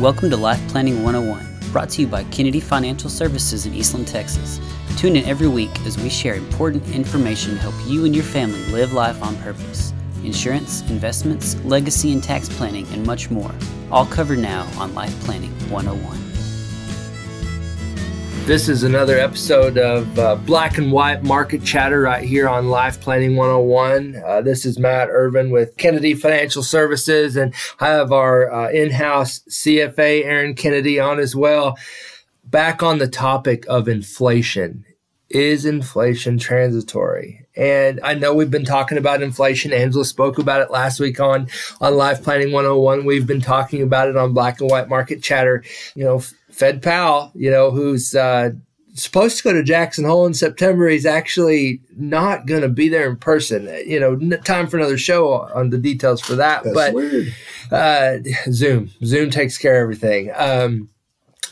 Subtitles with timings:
[0.00, 4.58] Welcome to Life Planning 101, brought to you by Kennedy Financial Services in Eastland, Texas.
[4.96, 8.58] Tune in every week as we share important information to help you and your family
[8.72, 9.92] live life on purpose.
[10.24, 13.54] Insurance, investments, legacy and tax planning, and much more.
[13.92, 16.33] All covered now on Life Planning 101.
[18.46, 23.00] This is another episode of uh, Black and White Market Chatter right here on Life
[23.00, 24.22] Planning 101.
[24.22, 28.90] Uh, this is Matt Ervin with Kennedy Financial Services, and I have our uh, in
[28.90, 31.78] house CFA, Aaron Kennedy, on as well.
[32.44, 34.84] Back on the topic of inflation.
[35.30, 37.43] Is inflation transitory?
[37.56, 39.72] And I know we've been talking about inflation.
[39.72, 41.48] Angela spoke about it last week on,
[41.80, 43.04] on Life Planning 101.
[43.04, 45.62] We've been talking about it on Black and White Market Chatter.
[45.94, 46.18] You know,
[46.50, 48.50] Fed Powell, you know, who's uh,
[48.94, 53.08] supposed to go to Jackson Hole in September, he's actually not going to be there
[53.08, 53.66] in person.
[53.86, 56.64] You know, time for another show on the details for that.
[56.64, 57.34] That's but weird.
[57.70, 58.18] Uh,
[58.50, 60.30] Zoom, Zoom takes care of everything.
[60.34, 60.88] Um,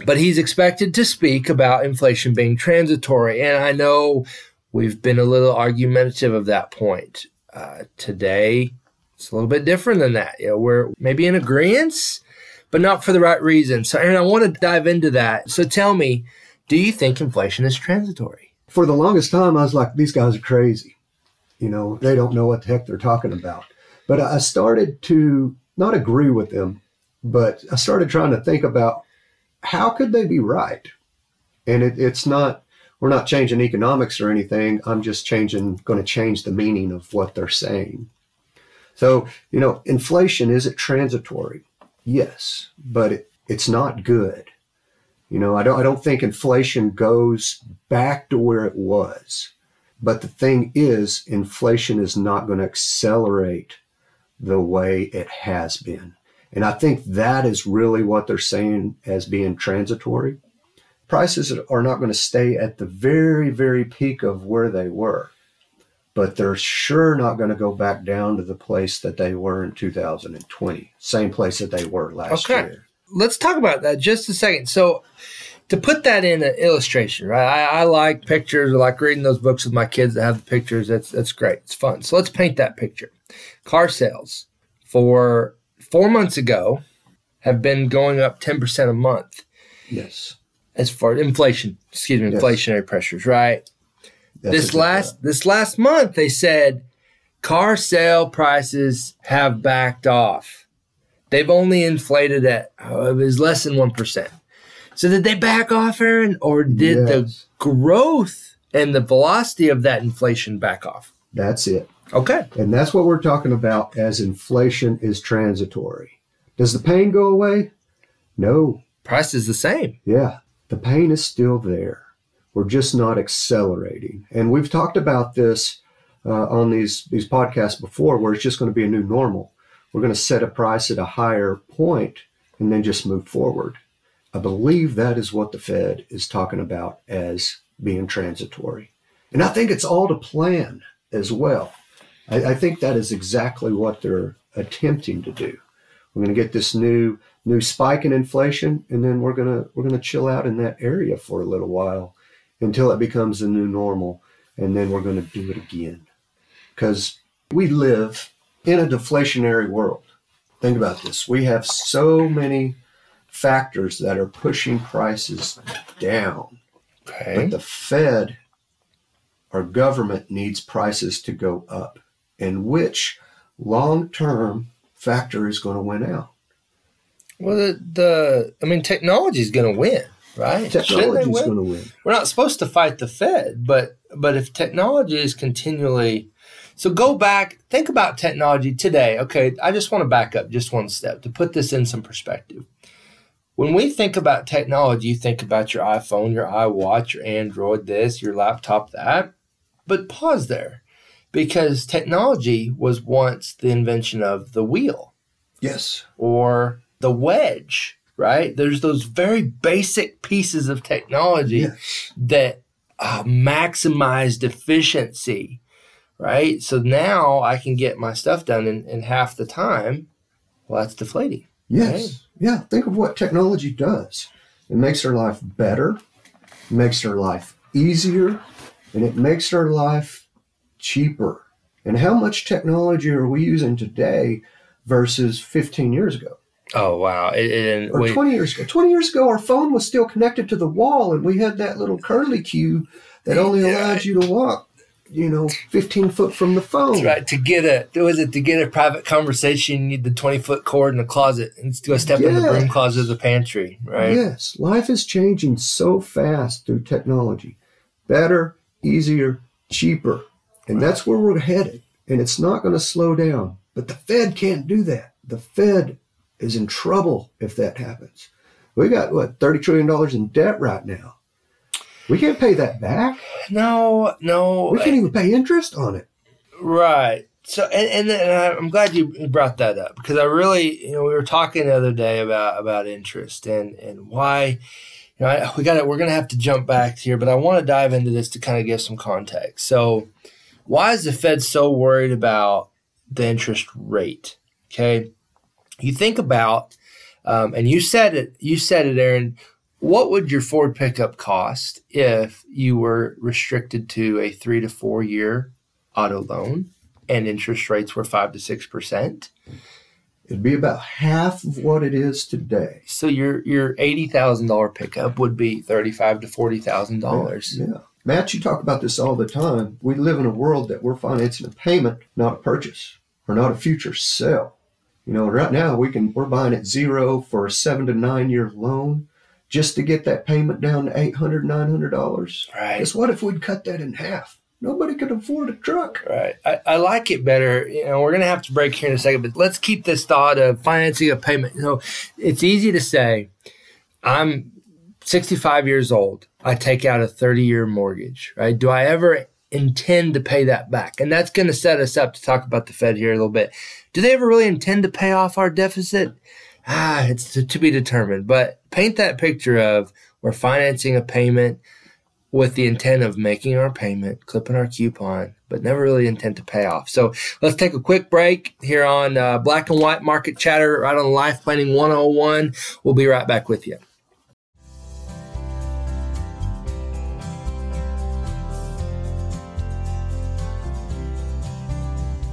[0.06, 4.24] but he's expected to speak about inflation being transitory, and I know
[4.72, 7.26] we've been a little argumentative of that point.
[7.52, 8.72] Uh, today,
[9.14, 10.36] it's a little bit different than that.
[10.38, 11.94] You know, we're maybe in agreement
[12.72, 13.84] but not for the right reason.
[13.84, 15.48] So, Aaron, I want to dive into that.
[15.48, 16.24] So, tell me,
[16.66, 18.54] do you think inflation is transitory?
[18.68, 20.96] For the longest time, I was like, these guys are crazy.
[21.60, 23.64] You know, they don't know what the heck they're talking about.
[24.08, 26.80] But I started to not agree with them,
[27.22, 29.04] but I started trying to think about
[29.62, 30.88] how could they be right?
[31.66, 32.64] And it, it's not,
[33.02, 34.80] we're not changing economics or anything.
[34.86, 38.08] I'm just changing, going to change the meaning of what they're saying.
[38.94, 41.64] So, you know, inflation, is it transitory?
[42.04, 44.50] Yes, but it, it's not good.
[45.30, 49.50] You know, I don't I don't think inflation goes back to where it was.
[50.00, 53.78] But the thing is, inflation is not going to accelerate
[54.38, 56.14] the way it has been.
[56.52, 60.38] And I think that is really what they're saying as being transitory.
[61.12, 65.30] Prices are not going to stay at the very, very peak of where they were
[66.14, 69.64] but they're sure not going to go back down to the place that they were
[69.64, 72.68] in 2020, same place that they were last okay.
[72.68, 72.86] year.
[73.10, 74.68] Let's talk about that just a second.
[74.68, 75.04] So,
[75.68, 77.46] to put that in an illustration, right?
[77.46, 78.74] I, I, like pictures.
[78.74, 80.88] I like reading those books with my kids that have the pictures.
[80.88, 81.60] That's that's great.
[81.60, 82.02] It's fun.
[82.02, 83.10] So let's paint that picture.
[83.64, 84.46] Car sales
[84.84, 85.54] for
[85.90, 86.82] four months ago
[87.40, 89.44] have been going up ten percent a month.
[89.88, 90.36] Yes.
[90.74, 92.42] As far as inflation, excuse me, yes.
[92.42, 93.68] inflationary pressures, right?
[94.40, 96.82] That's this last this last month they said
[97.42, 100.66] car sale prices have backed off.
[101.30, 104.30] They've only inflated at oh, it was less than one percent.
[104.94, 107.08] So did they back off, Aaron, or did yes.
[107.08, 111.12] the growth and the velocity of that inflation back off?
[111.32, 111.88] That's it.
[112.12, 112.46] Okay.
[112.56, 116.20] And that's what we're talking about as inflation is transitory.
[116.56, 117.70] Does the pain go away?
[118.36, 118.82] No.
[119.02, 119.98] Price is the same.
[120.04, 120.38] Yeah.
[120.72, 122.06] The pain is still there.
[122.54, 124.26] We're just not accelerating.
[124.30, 125.82] And we've talked about this
[126.24, 129.52] uh, on these, these podcasts before, where it's just going to be a new normal.
[129.92, 132.20] We're going to set a price at a higher point
[132.58, 133.76] and then just move forward.
[134.32, 138.92] I believe that is what the Fed is talking about as being transitory.
[139.30, 140.80] And I think it's all to plan
[141.12, 141.74] as well.
[142.30, 145.58] I, I think that is exactly what they're attempting to do.
[146.14, 149.82] We're going to get this new new spike in inflation, and then we're gonna we're
[149.82, 152.14] gonna chill out in that area for a little while
[152.60, 154.22] until it becomes the new normal.
[154.56, 156.06] And then we're going to do it again.
[156.74, 157.18] Because
[157.50, 158.32] we live
[158.64, 160.04] in a deflationary world.
[160.60, 161.26] Think about this.
[161.26, 162.76] We have so many
[163.26, 165.58] factors that are pushing prices
[165.98, 166.58] down.
[167.08, 167.34] Okay.
[167.36, 168.36] But the Fed,
[169.50, 171.98] our government, needs prices to go up.
[172.38, 173.18] And which
[173.58, 174.68] long term
[175.02, 176.32] factor is going to win out?
[177.40, 180.04] Well, the, the I mean, technology is going to win
[180.36, 180.70] right?
[180.70, 181.84] Technology is going to win.
[182.04, 186.30] We're not supposed to fight the Fed, but but if technology is continually
[186.74, 189.18] so go back, think about technology today.
[189.18, 192.02] Okay, I just want to back up just one step to put this in some
[192.02, 192.66] perspective.
[193.54, 198.22] When we think about technology, you think about your iPhone, your iWatch, your Android, this,
[198.22, 199.34] your laptop, that.
[199.86, 200.81] But pause there
[201.32, 205.14] because technology was once the invention of the wheel.
[205.60, 206.04] Yes.
[206.16, 208.56] Or the wedge right?
[208.56, 212.12] There's those very basic pieces of technology yes.
[212.16, 212.62] that
[212.98, 215.60] uh, maximized efficiency,
[216.18, 216.62] right?
[216.62, 220.08] So now I can get my stuff done in, in half the time.
[220.68, 221.48] Well, that's deflating.
[221.68, 221.92] Yes.
[221.92, 222.18] Right?
[222.38, 222.58] Yeah.
[222.60, 224.28] Think of what technology does.
[224.68, 225.98] It makes our life better,
[226.70, 228.40] makes our life easier,
[228.92, 230.28] and it makes our life
[230.82, 231.46] cheaper.
[231.84, 234.42] And how much technology are we using today
[234.84, 236.38] versus 15 years ago?
[236.74, 237.30] Oh wow!
[237.30, 238.14] Or wait.
[238.14, 238.64] 20 years ago.
[238.64, 241.76] 20 years ago, our phone was still connected to the wall, and we had that
[241.76, 242.86] little curly cue
[243.24, 244.70] that only allowed you to walk,
[245.10, 246.94] you know, 15 foot from the phone.
[246.94, 247.26] That's right.
[247.26, 250.64] To get a was it to get a private conversation, you need the twenty foot
[250.64, 254.14] cord in the closet and go step in the broom closet of the pantry, right?
[254.14, 257.58] Yes, life is changing so fast through technology.
[258.08, 260.24] Better, easier, cheaper.
[260.68, 261.82] And that's where we're headed.
[262.08, 263.58] And it's not going to slow down.
[263.74, 265.14] But the Fed can't do that.
[265.24, 265.98] The Fed
[266.38, 268.28] is in trouble if that happens.
[268.74, 271.16] We got, what, $30 trillion in debt right now.
[272.08, 273.18] We can't pay that back.
[273.50, 274.70] No, no.
[274.70, 276.08] We can't even pay interest on it.
[276.60, 277.28] Right.
[277.44, 280.92] So, and, and, then I- I'm glad you brought that up because I really, you
[280.92, 284.58] know, we were talking the other day about about interest and and why,
[285.18, 287.34] you know, I, we got to we're gonna have to jump back here, but I
[287.34, 289.66] want to dive into this to kind of give some context.
[289.66, 290.08] So,
[290.64, 292.70] why is the Fed so worried about
[293.10, 294.36] the interest rate?
[294.72, 295.12] Okay,
[295.80, 296.76] you think about,
[297.24, 299.36] um, and you said it, you said it, Aaron.
[299.80, 305.02] What would your Ford pickup cost if you were restricted to a three to four
[305.02, 305.52] year
[305.96, 306.70] auto loan
[307.08, 309.30] and interest rates were five to six percent.
[310.24, 312.82] It'd be about half of what it is today.
[312.86, 317.58] So your your eighty thousand dollar pickup would be thirty five to forty thousand dollars.
[317.58, 317.80] Yeah.
[318.04, 319.78] Matt, you talk about this all the time.
[319.80, 323.52] We live in a world that we're financing a payment, not a purchase, or not
[323.52, 324.56] a future sale.
[325.06, 328.30] You know, right now we can we're buying at zero for a seven to nine
[328.30, 329.08] year loan
[329.48, 332.48] just to get that payment down to eight hundred, nine hundred dollars.
[332.54, 332.78] Right.
[332.78, 334.38] Guess what if we'd cut that in half?
[334.60, 336.04] Nobody could afford a truck.
[336.08, 336.36] Right.
[336.44, 337.66] I, I like it better.
[337.68, 340.04] You know, we're gonna have to break here in a second, but let's keep this
[340.04, 341.54] thought of financing a payment.
[341.56, 341.80] You know,
[342.16, 343.30] it's easy to say,
[344.04, 344.52] I'm
[345.04, 346.26] 65 years old.
[346.44, 348.58] I take out a 30 year mortgage, right?
[348.58, 351.00] Do I ever intend to pay that back?
[351.00, 353.28] And that's going to set us up to talk about the Fed here a little
[353.28, 353.54] bit.
[353.92, 356.14] Do they ever really intend to pay off our deficit?
[356.66, 358.26] Ah, it's to, to be determined.
[358.26, 361.60] But paint that picture of we're financing a payment
[362.30, 366.44] with the intent of making our payment, clipping our coupon, but never really intent to
[366.44, 366.88] pay off.
[366.88, 367.12] So
[367.42, 371.12] let's take a quick break here on uh, Black and White Market Chatter right on
[371.12, 372.54] Life Planning 101.
[372.82, 373.78] We'll be right back with you.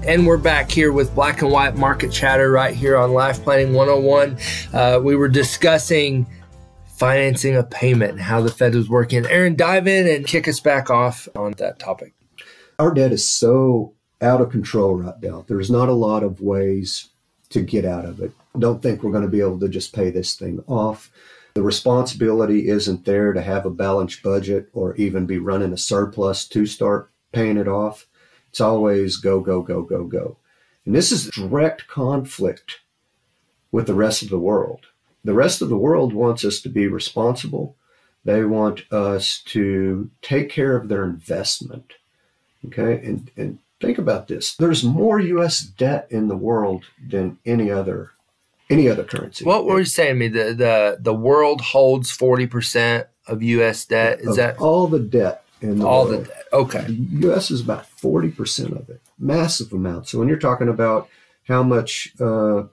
[0.04, 3.74] And we're back here with Black and White Market Chatter right here on Life Planning
[3.74, 4.38] 101.
[4.74, 6.26] Uh, we were discussing
[6.86, 9.26] financing a payment and how the Fed was working.
[9.26, 12.14] Aaron, dive in and kick us back off on that topic.
[12.80, 15.44] Our debt is so out of control right now.
[15.48, 17.10] There's not a lot of ways
[17.50, 18.32] to get out of it.
[18.58, 21.12] Don't think we're going to be able to just pay this thing off.
[21.56, 26.48] The responsibility isn't there to have a balanced budget or even be running a surplus
[26.48, 28.08] to start paying it off.
[28.50, 30.38] It's always go, go, go, go, go.
[30.86, 32.80] And this is direct conflict
[33.72, 34.88] with the rest of the world.
[35.24, 37.76] The rest of the world wants us to be responsible.
[38.26, 41.94] They want us to take care of their investment.
[42.66, 43.06] Okay.
[43.06, 44.56] And, and think about this.
[44.56, 48.12] There's more US debt in the world than any other
[48.70, 49.46] any other currency.
[49.46, 50.28] What were you saying to me?
[50.28, 54.20] The the the world holds forty percent of US debt.
[54.20, 56.26] Is Of that all the debt in the all world?
[56.26, 56.44] the debt?
[56.54, 56.82] Okay.
[56.82, 56.94] The
[57.28, 57.52] U.S.
[57.52, 60.08] is about forty percent of it, massive amount.
[60.08, 61.10] So when you're talking about
[61.48, 62.64] how much uh,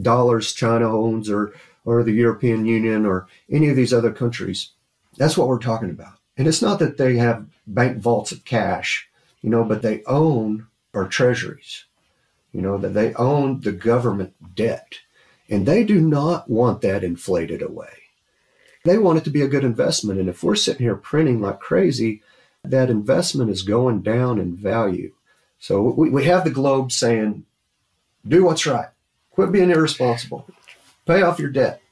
[0.00, 1.52] dollars China owns, or
[1.84, 4.70] or the European Union, or any of these other countries,
[5.16, 6.14] that's what we're talking about.
[6.36, 9.08] And it's not that they have bank vaults of cash,
[9.42, 11.84] you know, but they own our treasuries,
[12.52, 15.00] you know, that they own the government debt,
[15.48, 18.07] and they do not want that inflated away.
[18.88, 21.60] They want it to be a good investment, and if we're sitting here printing like
[21.60, 22.22] crazy
[22.64, 25.12] that investment is going down in value.
[25.58, 27.44] So we, we have the globe saying,
[28.26, 28.88] do what's right.
[29.30, 30.48] Quit being irresponsible.
[31.06, 31.82] Pay off your debt.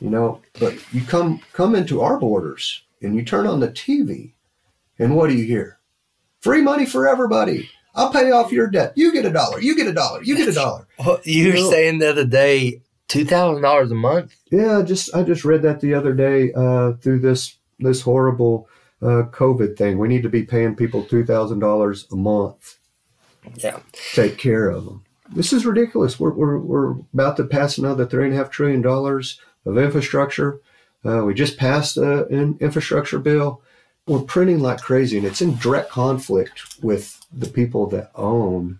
[0.00, 4.32] You know, but you come come into our borders and you turn on the TV,
[4.98, 5.78] and what do you hear?
[6.40, 7.68] Free money for everybody.
[7.94, 8.92] I'll pay off your debt.
[8.96, 9.60] You get a dollar.
[9.60, 10.22] You get a dollar.
[10.22, 10.86] You get a dollar.
[10.98, 12.80] Well, oh, you were You know- saying the other day
[13.12, 14.34] two thousand dollars a month.
[14.50, 18.68] Yeah, just I just read that the other day uh, through this this horrible
[19.02, 19.98] uh, COVID thing.
[19.98, 22.78] We need to be paying people two thousand dollars a month.
[23.56, 23.80] Yeah.
[24.14, 25.04] take care of them.
[25.34, 26.20] This is ridiculous.
[26.20, 30.60] We're, we're, we're about to pass another three and a half trillion dollars of infrastructure.
[31.04, 33.60] Uh, we just passed uh, an infrastructure bill.
[34.06, 38.78] We're printing like crazy, and it's in direct conflict with the people that own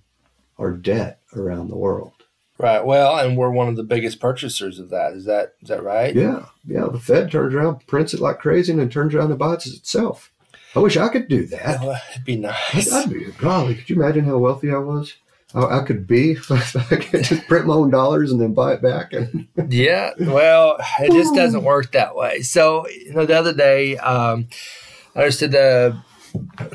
[0.59, 2.22] our debt around the world.
[2.63, 2.85] Right.
[2.85, 5.15] Well, and we're one of the biggest purchasers of that.
[5.15, 6.15] Is that is that right?
[6.15, 6.87] Yeah, yeah.
[6.87, 9.75] The Fed turns around, prints it like crazy, and then turns around and buys it
[9.75, 10.31] itself.
[10.77, 11.83] I wish I could do that.
[12.13, 12.93] It'd be nice.
[12.93, 13.75] I'd be golly.
[13.75, 15.15] Could you imagine how wealthy I was?
[15.57, 18.81] I, I could be I could just print my own dollars and then buy it
[18.81, 19.13] back.
[19.13, 22.43] And yeah, well, it just doesn't work that way.
[22.43, 24.47] So, you know, the other day, um,
[25.17, 26.01] I understood the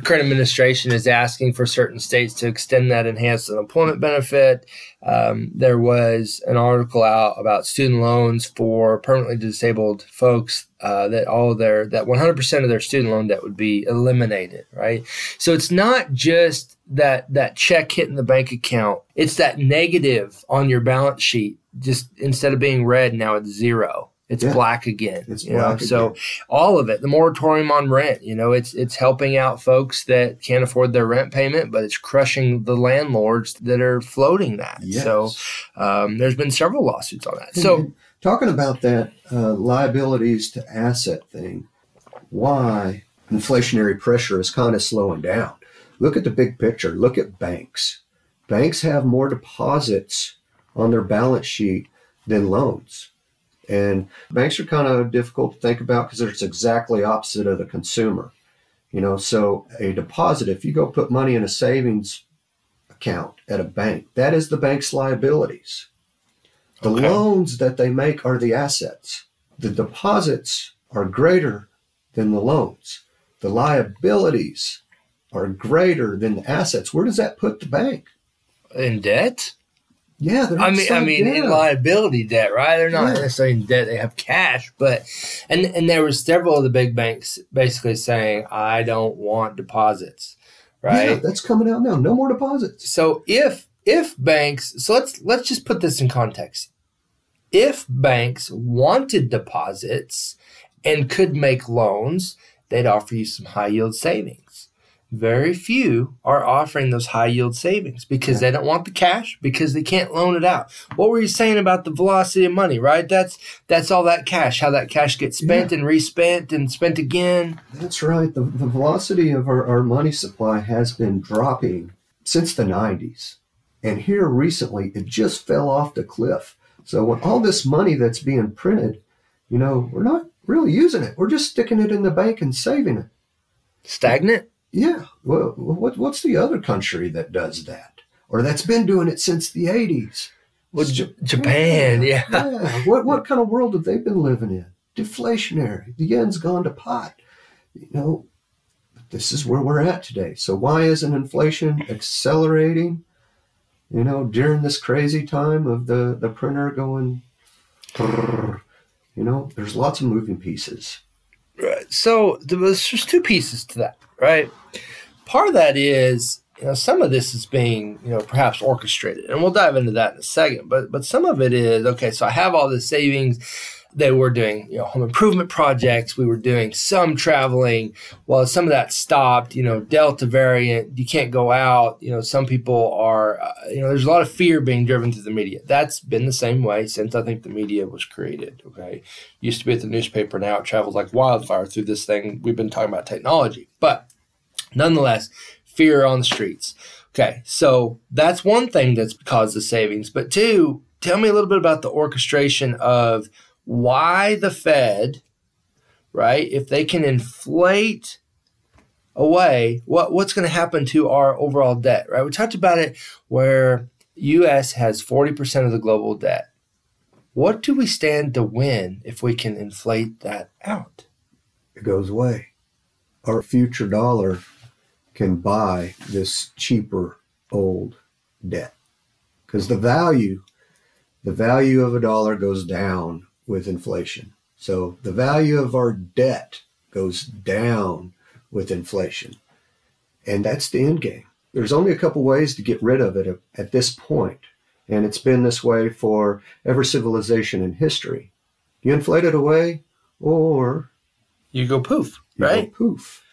[0.03, 4.69] current administration is asking for certain states to extend that enhanced unemployment benefit.
[5.03, 11.27] Um, there was an article out about student loans for permanently disabled folks uh, that
[11.27, 14.65] all their that 100% of their student loan debt would be eliminated.
[14.73, 15.05] Right,
[15.37, 20.69] so it's not just that that check hitting the bank account; it's that negative on
[20.69, 21.59] your balance sheet.
[21.79, 24.53] Just instead of being red, now it's zero it's yeah.
[24.53, 25.23] black again.
[25.27, 25.85] It's you black know?
[25.85, 26.15] So
[26.49, 30.41] all of it, the moratorium on rent, you know, it's it's helping out folks that
[30.41, 34.79] can't afford their rent payment, but it's crushing the landlords that are floating that.
[34.83, 35.03] Yes.
[35.03, 35.31] So
[35.77, 37.55] um, there's been several lawsuits on that.
[37.55, 41.67] So talking about that uh, liabilities to asset thing,
[42.29, 45.53] why inflationary pressure is kind of slowing down.
[45.99, 46.91] Look at the big picture.
[46.91, 48.01] Look at banks.
[48.47, 50.35] Banks have more deposits
[50.75, 51.87] on their balance sheet
[52.27, 53.09] than loans
[53.67, 57.65] and banks are kind of difficult to think about because it's exactly opposite of the
[57.65, 58.31] consumer.
[58.91, 62.23] You know, so a deposit, if you go put money in a savings
[62.89, 65.87] account at a bank, that is the bank's liabilities.
[66.81, 67.09] The okay.
[67.09, 69.25] loans that they make are the assets.
[69.59, 71.69] The deposits are greater
[72.13, 73.03] than the loans.
[73.39, 74.83] The liabilities
[75.33, 76.93] are greater than the assets.
[76.93, 78.05] Where does that put the bank?
[78.75, 79.53] In debt?
[80.19, 82.77] Yeah, I mean, I mean, in liability debt, right?
[82.77, 83.21] They're not yeah.
[83.21, 84.71] necessarily in debt; they have cash.
[84.79, 85.03] But
[85.47, 90.35] and and there was several of the big banks basically saying, "I don't want deposits,"
[90.81, 91.09] right?
[91.09, 91.97] Yeah, that's coming out now.
[91.97, 92.89] No more deposits.
[92.89, 96.71] So if if banks, so let's let's just put this in context.
[97.51, 100.35] If banks wanted deposits
[100.83, 102.37] and could make loans,
[102.69, 104.46] they'd offer you some high yield savings
[105.11, 109.73] very few are offering those high yield savings because they don't want the cash because
[109.73, 110.71] they can't loan it out.
[110.95, 113.07] What were you saying about the velocity of money, right?
[113.07, 113.37] That's
[113.67, 115.77] that's all that cash, how that cash gets spent yeah.
[115.77, 117.61] and respent and spent again.
[117.73, 118.33] That's right.
[118.33, 123.35] The, the velocity of our, our money supply has been dropping since the 90s.
[123.81, 126.57] And here recently, it just fell off the cliff.
[126.83, 129.01] So with all this money that's being printed,
[129.49, 131.17] you know, we're not really using it.
[131.17, 133.07] We're just sticking it in the bank and saving it.
[133.83, 134.49] Stagnant?
[134.71, 135.05] Yeah.
[135.23, 138.01] Well, what, what's the other country that does that?
[138.29, 140.29] Or that's been doing it since the 80s?
[140.71, 142.23] Well, J- Japan, yeah.
[142.31, 142.85] yeah.
[142.85, 144.65] What, what kind of world have they been living in?
[144.95, 145.95] Deflationary.
[145.95, 147.15] The yen's gone to pot.
[147.73, 148.25] You know,
[149.09, 150.35] this is where we're at today.
[150.35, 153.03] So why isn't inflation accelerating?
[153.89, 157.21] You know, during this crazy time of the, the printer going,
[157.97, 160.99] you know, there's lots of moving pieces.
[161.57, 161.91] Right.
[161.91, 164.51] So there's just two pieces to that right?
[165.25, 169.25] Part of that is you know some of this is being you know perhaps orchestrated
[169.25, 172.11] and we'll dive into that in a second but but some of it is okay
[172.11, 173.37] so i have all the savings
[173.97, 176.15] they were doing you know home improvement projects.
[176.15, 177.95] We were doing some traveling.
[178.27, 181.97] Well some of that stopped you know delta variant you can't go out.
[181.99, 185.11] You know some people are uh, you know there's a lot of fear being driven
[185.11, 185.59] through the media.
[185.65, 189.01] That's been the same way since i think the media was created okay?
[189.39, 192.39] Used to be at the newspaper now it travels like wildfire through this thing.
[192.43, 193.67] We've been talking about technology.
[193.79, 194.07] But
[194.75, 195.29] nonetheless
[195.65, 196.75] fear on the streets
[197.15, 197.41] okay?
[197.45, 200.11] So that's one thing that's caused the savings.
[200.11, 203.27] But two tell me a little bit about the orchestration of
[203.67, 205.21] why the Fed,
[206.13, 208.19] right, if they can inflate
[209.13, 212.23] away, what, what's going to happen to our overall debt, right?
[212.23, 212.97] We talked about it
[213.27, 216.45] where US has 40% of the global debt.
[217.33, 221.07] What do we stand to win if we can inflate that out?
[221.75, 222.47] It goes away.
[223.25, 224.39] Our future dollar
[225.13, 227.19] can buy this cheaper
[227.51, 227.97] old
[228.47, 228.75] debt
[229.45, 230.43] because the value
[231.23, 234.33] the value of a dollar goes down with inflation.
[234.57, 236.61] So the value of our debt
[236.91, 238.13] goes down
[238.51, 239.35] with inflation.
[240.25, 241.23] And that's the end game.
[241.53, 244.41] There's only a couple ways to get rid of it at this point,
[244.89, 248.31] And it's been this way for every civilization in history.
[248.81, 249.83] You inflate it away
[250.19, 250.91] or
[251.51, 252.71] you go poof, right?
[252.71, 253.23] Go poof.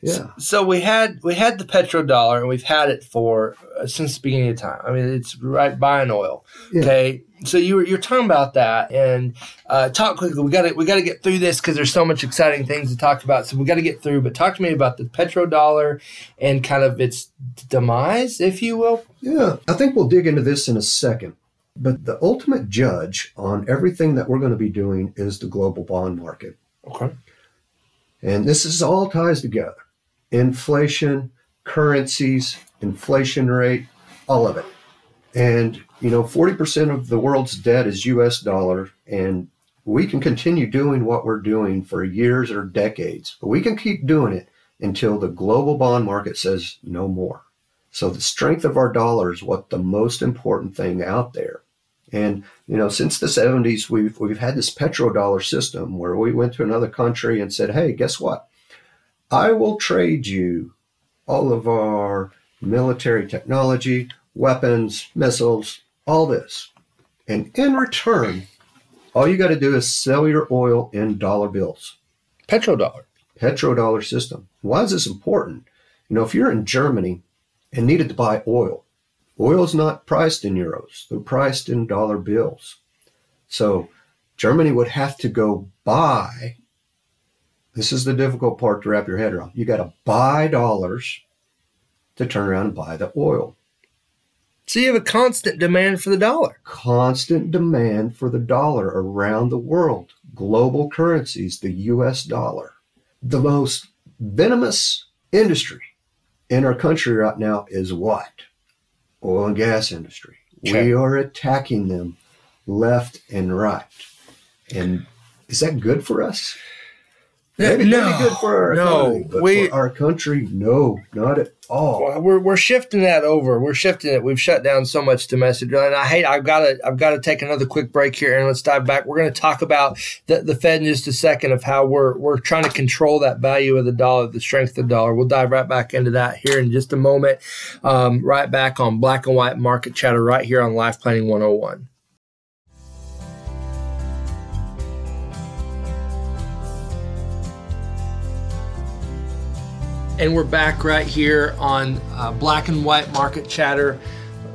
[0.00, 0.12] Yeah.
[0.12, 4.14] So, so, we had we had the petrodollar and we've had it for uh, since
[4.16, 4.80] the beginning of time.
[4.84, 6.44] I mean, it's right buying oil.
[6.72, 6.82] Yeah.
[6.82, 9.34] Okay so you were you're talking about that and
[9.66, 10.42] uh, talk quickly.
[10.42, 12.90] We got to we got to get through this because there's so much exciting things
[12.90, 13.46] to talk about.
[13.46, 14.22] So we got to get through.
[14.22, 16.00] But talk to me about the petrodollar
[16.38, 17.30] and kind of its
[17.68, 19.04] demise, if you will.
[19.20, 21.36] Yeah, I think we'll dig into this in a second.
[21.76, 25.84] But the ultimate judge on everything that we're going to be doing is the global
[25.84, 26.56] bond market.
[26.86, 27.14] Okay.
[28.20, 29.74] And this is all ties together:
[30.30, 31.32] inflation,
[31.64, 33.86] currencies, inflation rate,
[34.28, 34.64] all of it.
[35.34, 38.90] And, you know, 40% of the world's debt is US dollar.
[39.06, 39.48] And
[39.84, 44.06] we can continue doing what we're doing for years or decades, but we can keep
[44.06, 44.48] doing it
[44.80, 47.42] until the global bond market says no more.
[47.90, 51.62] So the strength of our dollar is what the most important thing out there.
[52.12, 56.54] And you know, since the 70s, we've we've had this petrodollar system where we went
[56.54, 58.48] to another country and said, "Hey, guess what?
[59.30, 60.74] I will trade you
[61.26, 66.70] all of our military technology, weapons, missiles, all this,
[67.28, 68.48] and in return,
[69.14, 71.98] all you got to do is sell your oil in dollar bills.
[72.48, 73.04] Petrodollar.
[73.38, 74.48] Petrodollar system.
[74.60, 75.64] Why is this important?
[76.08, 77.22] You know, if you're in Germany
[77.72, 78.84] and needed to buy oil,
[79.38, 82.76] oil is not priced in euros, they're priced in dollar bills.
[83.48, 83.88] So
[84.36, 86.56] Germany would have to go buy.
[87.74, 89.52] This is the difficult part to wrap your head around.
[89.54, 91.20] You got to buy dollars
[92.16, 93.56] to turn around and buy the oil.
[94.66, 96.58] So you have a constant demand for the dollar.
[96.64, 100.12] Constant demand for the dollar around the world.
[100.34, 102.74] Global currencies, the US dollar.
[103.22, 103.88] The most
[104.18, 105.82] venomous industry
[106.48, 108.30] in our country right now is what?
[109.24, 110.36] Oil and gas industry.
[110.66, 110.86] Okay.
[110.86, 112.16] We are attacking them
[112.66, 113.84] left and right.
[114.74, 115.06] And
[115.48, 116.56] is that good for us?
[117.62, 121.38] Maybe, no, maybe good for our no, economy, but we, for our country, no, not
[121.38, 122.02] at all.
[122.02, 123.58] Well, we're, we're shifting that over.
[123.58, 124.22] We're shifting it.
[124.22, 126.24] We've shut down so much domestic, and I hate.
[126.24, 126.78] I've got to.
[126.84, 129.06] I've got to take another quick break here, and let's dive back.
[129.06, 132.16] We're going to talk about the, the Fed in just a second of how we're
[132.18, 135.14] we're trying to control that value of the dollar, the strength of the dollar.
[135.14, 137.38] We'll dive right back into that here in just a moment.
[137.82, 141.88] Um, right back on Black and White Market Chatter, right here on Life Planning 101.
[150.22, 153.98] And we're back right here on uh, Black and White Market Chatter,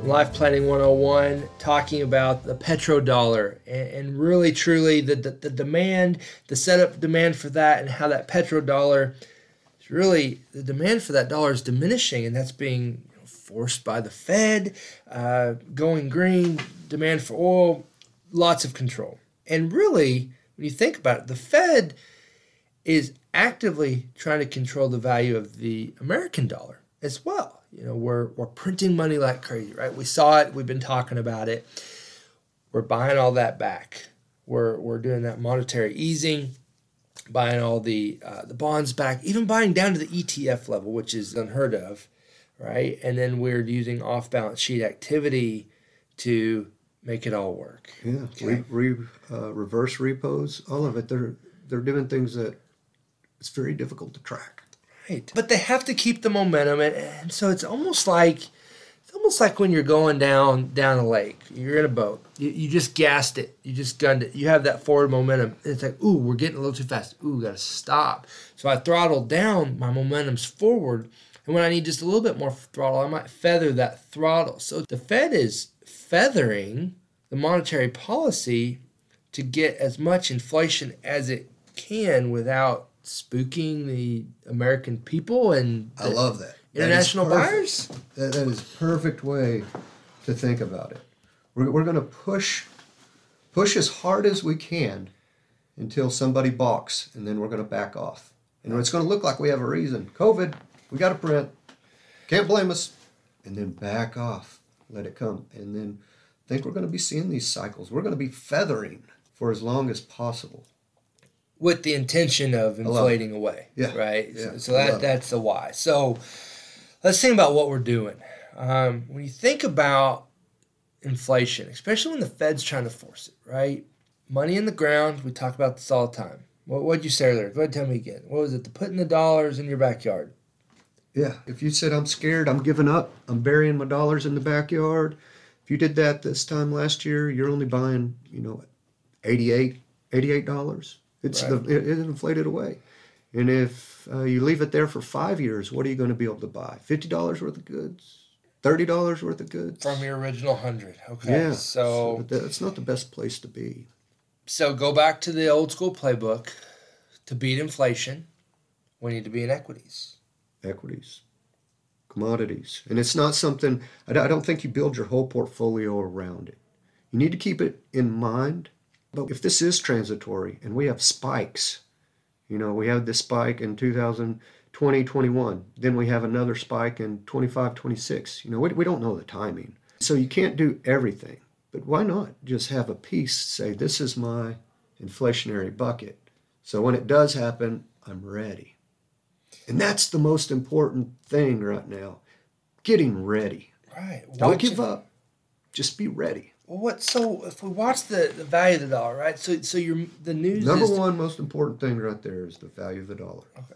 [0.02, 6.20] Life Planning 101, talking about the petrodollar and, and really, truly the, the, the, demand,
[6.46, 9.14] the setup demand for that, and how that petrodollar
[9.78, 14.10] is really the demand for that dollar is diminishing, and that's being forced by the
[14.10, 14.74] Fed,
[15.10, 17.86] uh, going green, demand for oil,
[18.32, 19.18] lots of control.
[19.46, 21.92] And really, when you think about it, the Fed
[22.86, 27.62] is actively trying to control the value of the American dollar as well.
[27.72, 29.94] You know, we're, we're printing money like crazy, right?
[29.94, 31.66] We saw it, we've been talking about it.
[32.72, 34.06] We're buying all that back.
[34.46, 36.54] We're, we're doing that monetary easing,
[37.30, 41.14] buying all the uh, the bonds back, even buying down to the ETF level, which
[41.14, 42.08] is unheard of,
[42.58, 42.98] right?
[43.02, 45.68] And then we're using off balance sheet activity
[46.18, 46.70] to
[47.02, 47.92] make it all work.
[48.04, 48.46] Yeah, okay.
[48.68, 51.08] re, re, uh, reverse repos, all of it.
[51.08, 51.36] They're
[51.68, 52.58] they're doing things that
[53.40, 54.62] it's very difficult to track.
[55.08, 55.30] Right.
[55.34, 58.48] But they have to keep the momentum and, and so it's almost like
[59.08, 61.40] it's almost like when you're going down down a lake.
[61.54, 62.22] You're in a boat.
[62.36, 63.58] You, you just gassed it.
[63.62, 64.34] You just gunned it.
[64.34, 65.56] You have that forward momentum.
[65.64, 67.14] and It's like, ooh, we're getting a little too fast.
[67.24, 68.26] Ooh, gotta stop.
[68.56, 71.08] So I throttle down, my momentum's forward.
[71.46, 74.58] And when I need just a little bit more throttle, I might feather that throttle.
[74.58, 76.94] So the Fed is feathering
[77.30, 78.80] the monetary policy
[79.32, 86.08] to get as much inflation as it can without spooking the American people and I
[86.08, 86.56] love that.
[86.74, 87.88] International that buyers?
[88.14, 89.64] That, that is perfect way
[90.24, 91.00] to think about it.
[91.54, 92.66] We're, we're going to push
[93.52, 95.10] push as hard as we can
[95.76, 98.32] until somebody balks, and then we're going to back off.
[98.62, 100.10] And it's going to look like we have a reason.
[100.14, 100.54] COVID,
[100.90, 101.50] we got to print.
[102.26, 102.92] Can't blame us.
[103.44, 104.60] And then back off.
[104.90, 105.46] Let it come.
[105.54, 106.00] And then
[106.48, 107.90] think we're going to be seeing these cycles.
[107.90, 110.64] We're going to be feathering for as long as possible
[111.58, 113.68] with the intention of inflating away.
[113.74, 113.94] Yeah.
[113.94, 114.30] Right.
[114.34, 114.52] Yeah.
[114.52, 115.70] So, so that that's the why.
[115.72, 116.18] So
[117.02, 118.16] let's think about what we're doing.
[118.56, 120.26] Um, when you think about
[121.02, 123.84] inflation, especially when the Fed's trying to force it, right?
[124.28, 125.24] Money in the ground.
[125.24, 126.44] We talk about this all the time.
[126.66, 127.48] What did you say earlier?
[127.48, 128.22] Go ahead, tell me again.
[128.26, 128.62] What was it?
[128.62, 130.34] The putting the dollars in your backyard.
[131.14, 131.34] Yeah.
[131.46, 135.16] If you said I'm scared, I'm giving up, I'm burying my dollars in the backyard.
[135.64, 138.64] If you did that this time last year, you're only buying, you know,
[139.24, 139.80] 88
[140.12, 140.96] $88.
[141.22, 141.64] It's right.
[141.64, 142.78] the, it, it inflated away.
[143.32, 146.14] And if uh, you leave it there for five years, what are you going to
[146.14, 146.78] be able to buy?
[146.82, 148.20] Fifty dollars worth of goods,
[148.62, 150.96] thirty dollars worth of goods from your original hundred.
[151.08, 151.52] Okay, yeah.
[151.52, 153.86] So, so that's not the best place to be.
[154.46, 156.48] So go back to the old school playbook.
[157.26, 158.26] To beat inflation,
[159.00, 160.14] we need to be in equities.
[160.64, 161.20] Equities,
[162.08, 163.82] commodities, and it's not something.
[164.06, 166.56] I don't think you build your whole portfolio around it.
[167.12, 168.70] You need to keep it in mind
[169.12, 171.80] but if this is transitory and we have spikes,
[172.48, 177.18] you know, we have this spike in 2020, 21, then we have another spike in
[177.26, 179.76] 25, 26, you know, we, we don't know the timing.
[180.00, 181.38] So you can't do everything.
[181.72, 184.56] But why not just have a piece say, this is my
[185.02, 186.18] inflationary bucket.
[186.62, 188.76] So when it does happen, I'm ready.
[189.66, 192.20] And that's the most important thing right now
[192.82, 193.72] getting ready.
[193.94, 194.24] Right.
[194.36, 195.10] Don't give up,
[195.72, 196.54] just be ready.
[196.68, 197.02] Well, what?
[197.02, 199.38] So if we watch the, the value of the dollar, right?
[199.38, 203.00] So so your the news Number one most important thing right there is the value
[203.00, 203.44] of the dollar.
[203.58, 203.74] Okay.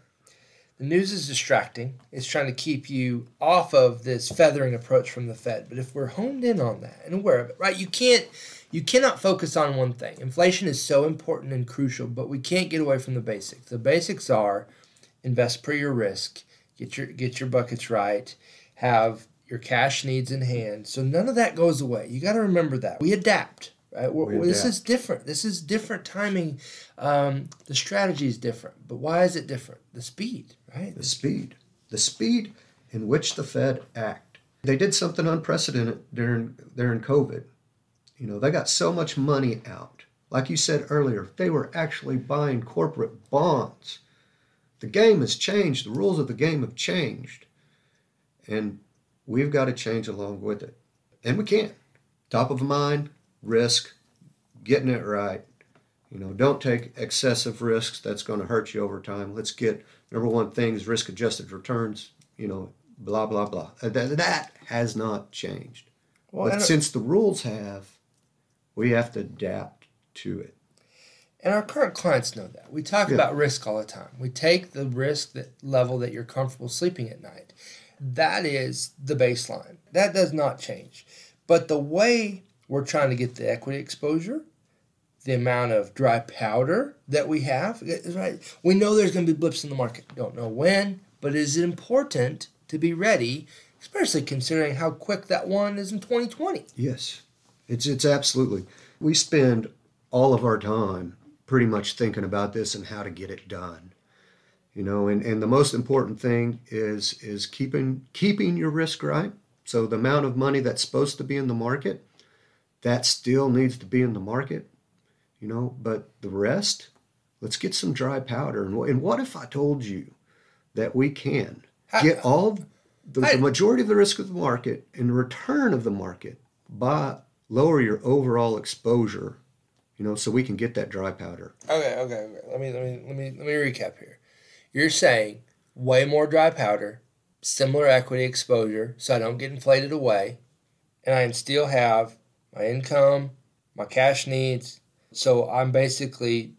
[0.77, 1.95] The news is distracting.
[2.11, 5.67] It's trying to keep you off of this feathering approach from the Fed.
[5.69, 7.79] But if we're honed in on that and aware of it, right?
[7.79, 8.29] You can't
[8.71, 10.21] you cannot focus on one thing.
[10.21, 13.71] Inflation is so important and crucial, but we can't get away from the basics.
[13.71, 14.67] The basics are
[15.23, 16.43] invest per your risk,
[16.77, 18.35] get your get your buckets right,
[18.75, 20.89] have your cash needs in hand.
[20.89, 22.07] So none of that goes away.
[22.09, 23.03] You got to remember that.
[23.03, 24.11] We adapt, right?
[24.11, 25.27] We This is different.
[25.27, 26.59] This is different timing.
[26.97, 28.89] Um, the strategy is different.
[28.89, 29.83] But why is it different?
[29.93, 30.97] The speed, right?
[30.97, 31.55] The speed,
[31.91, 32.55] the speed
[32.93, 34.39] in which the Fed act.
[34.63, 37.45] They did something unprecedented during during COVID.
[38.17, 40.05] You know, they got so much money out.
[40.31, 43.99] Like you said earlier, they were actually buying corporate bonds.
[44.81, 45.85] The game has changed.
[45.85, 47.45] The rules of the game have changed.
[48.47, 48.79] And
[49.27, 50.77] we've got to change along with it.
[51.25, 51.73] And we can.
[52.31, 53.11] Top of mind,
[53.43, 53.93] risk,
[54.65, 55.45] getting it right.
[56.11, 58.01] You know, don't take excessive risks.
[58.01, 59.35] That's going to hurt you over time.
[59.35, 63.71] Let's get number one things, risk adjusted returns, you know, blah, blah, blah.
[63.83, 65.89] Uh, That, that has not changed.
[66.31, 67.87] Well, but since the rules have,
[68.75, 70.55] we have to adapt to it.
[71.45, 72.73] and our current clients know that.
[72.73, 73.15] We talk Yeah.
[73.17, 74.11] about risk all the time.
[74.19, 77.53] We take the risk that level that you're comfortable sleeping at night.
[78.05, 79.77] That is the baseline.
[79.93, 81.07] That does not change.
[81.47, 84.43] But the way we're trying to get the equity exposure,
[85.25, 87.81] the amount of dry powder that we have,
[88.15, 88.41] right.
[88.65, 90.05] We know there's going to be blips in the market.
[90.17, 93.47] Don't know when, but is it important to be ready,
[93.81, 96.65] especially considering how quick that one is in 2020?
[96.75, 97.23] Yes,
[97.69, 98.67] it's it's absolutely.
[99.01, 99.69] We spend
[100.11, 103.92] all of our time pretty much thinking about this and how to get it done.
[104.75, 109.33] You know, and, and the most important thing is is keeping keeping your risk right.
[109.65, 112.07] So the amount of money that's supposed to be in the market,
[112.81, 114.69] that still needs to be in the market.
[115.41, 116.89] You know, but the rest,
[117.41, 118.65] let's get some dry powder.
[118.65, 120.15] And, and what if I told you
[120.75, 121.65] that we can
[122.01, 122.59] get all
[123.11, 126.39] the, the majority of the risk of the market and the return of the market
[126.69, 127.17] by
[127.49, 129.37] lower your overall exposure,
[129.99, 131.55] you know, so we can get that dry powder.
[131.69, 132.41] Okay, okay, okay.
[132.51, 134.19] Let me let me let me let me recap here.
[134.73, 135.43] You're saying
[135.75, 137.03] way more dry powder,
[137.43, 140.39] similar equity exposure, so I don't get inflated away,
[141.05, 142.17] and I can still have
[142.55, 143.31] my income,
[143.77, 144.81] my cash needs.
[145.13, 146.55] So I'm basically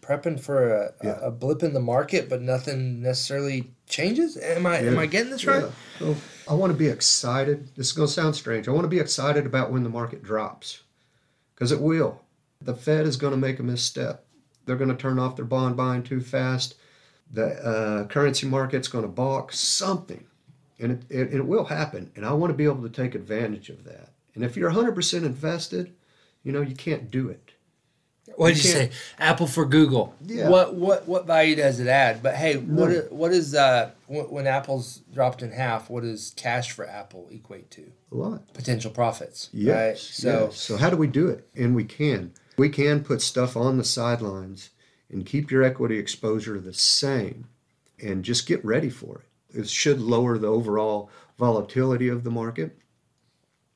[0.00, 1.18] prepping for a, Yeah.
[1.20, 4.36] a, a blip in the market, but nothing necessarily changes.
[4.38, 5.64] Am I am I getting this right?
[5.64, 5.70] Yeah.
[5.98, 6.16] So
[6.48, 7.74] I want to be excited.
[7.76, 8.68] This is going to sound strange.
[8.68, 10.82] I want to be excited about when the market drops
[11.54, 12.22] because it will.
[12.62, 14.24] The Fed is going to make a misstep.
[14.66, 16.74] They're going to turn off their bond buying too fast.
[17.32, 20.24] The uh, currency market's going to balk something.
[20.78, 22.10] And it, it, it will happen.
[22.16, 24.10] And I want to be able to take advantage of that.
[24.34, 25.92] And if you're 100% invested,
[26.42, 27.52] you know, you can't do it.
[28.36, 28.90] What did You you say?
[29.18, 30.14] Apple for Google.
[30.24, 30.48] Yeah.
[30.48, 32.22] What what what value does it add?
[32.22, 35.90] But hey, what what is uh when when Apple's dropped in half?
[35.90, 37.92] What does cash for Apple equate to?
[38.12, 38.54] A lot.
[38.54, 39.50] Potential profits.
[39.52, 39.76] Yes.
[39.76, 39.98] Right.
[39.98, 40.56] So yes.
[40.56, 41.48] so how do we do it?
[41.54, 42.32] And we can.
[42.56, 44.70] We can put stuff on the sidelines
[45.10, 47.48] and keep your equity exposure the same
[48.02, 49.58] and just get ready for it.
[49.58, 52.78] It should lower the overall volatility of the market.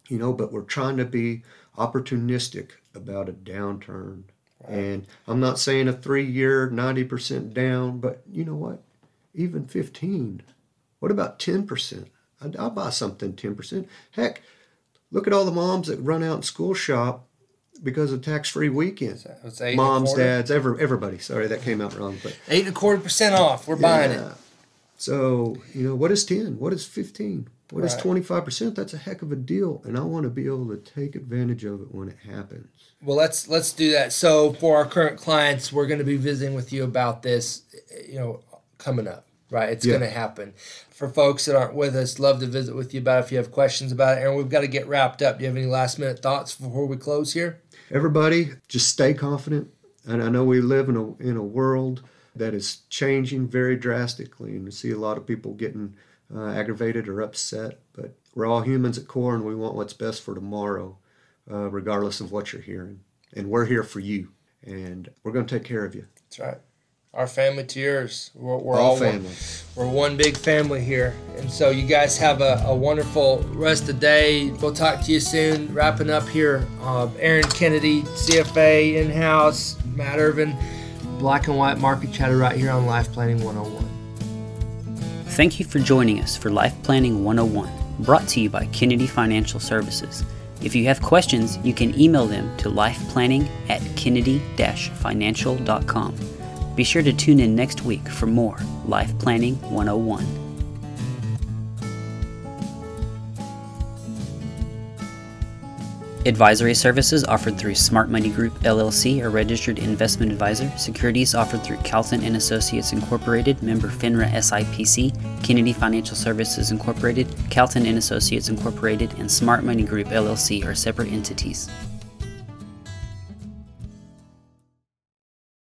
[0.09, 1.43] You know, but we're trying to be
[1.77, 4.25] opportunistic about a downturn.
[4.67, 8.83] And I'm not saying a three year, 90% down, but you know what?
[9.35, 10.43] Even 15.
[11.01, 12.07] What about 10%?
[12.41, 13.87] I'd, I'll buy something 10%.
[14.13, 14.43] Heck,
[15.11, 17.27] look at all the moms that run out and school shop
[17.85, 19.25] because of tax free weekend.
[19.45, 21.19] it's eight Moms, dads, every, everybody.
[21.19, 22.19] Sorry, that came out wrong.
[22.23, 23.69] But eight and a quarter percent off.
[23.69, 24.33] We're buying it.
[24.97, 26.59] So, you know, what is 10?
[26.59, 27.49] What is 15?
[27.71, 28.05] What is Right.
[28.05, 28.75] 25%?
[28.75, 29.83] That's a heck of a deal.
[29.85, 32.69] And I want to be able to take advantage of it when it happens.
[33.03, 34.13] Well, let's let's do that.
[34.13, 37.63] So for our current clients, we're going to be visiting with you about this.
[38.09, 38.41] You know,
[38.79, 39.27] coming up.
[39.51, 39.99] Right, it's Yeah.
[39.99, 40.55] going to happen.
[40.91, 43.39] For folks that aren't with us, love to visit with you about it if you
[43.39, 44.23] have questions about it.
[44.23, 45.39] Aaron, we've got to get wrapped up.
[45.39, 47.61] Do you have any last minute thoughts before we close here?
[47.95, 49.71] Everybody, just stay confident.
[50.05, 52.03] And I know we live in a in a world
[52.35, 55.95] that is changing very drastically, and we see a lot of people getting
[56.35, 57.79] uh, aggravated or upset.
[57.93, 60.99] But we're all humans at core, and we want what's best for tomorrow,
[61.49, 62.99] uh, regardless of what you're hearing.
[63.33, 64.33] And we're here for you,
[64.65, 66.07] and we're going to take care of you.
[66.17, 66.59] That's right.
[67.15, 68.33] Our family to yours.
[68.35, 69.29] We're, we're All all, family.
[69.29, 69.37] One,
[69.77, 71.15] we're one big family here.
[71.37, 74.51] And so you guys have a, a wonderful rest of the day.
[74.51, 75.73] We'll talk to you soon.
[75.73, 80.57] Wrapping up here, uh, Aaron Kennedy, CFA in-house, Matt Ervin,
[81.19, 83.85] Black and White Market Chatter right here on Life Planning 101.
[85.27, 89.61] Thank you for joining us for Life Planning 101, brought to you by Kennedy Financial
[89.61, 90.25] Services.
[90.63, 96.34] If you have questions, you can email them to lifeplanning at kennedy-financial.com.
[96.77, 100.45] Be sure to tune in next week for more Life Planning 101.
[106.27, 110.73] Advisory services offered through Smart Money Group LLC, a registered investment advisor.
[110.79, 115.13] Securities offered through Calton and Associates Incorporated, member FINRA SIPC.
[115.45, 121.13] Kennedy Financial Services Incorporated, Calton and Associates Incorporated, and Smart Money Group LLC are separate
[121.13, 121.69] entities.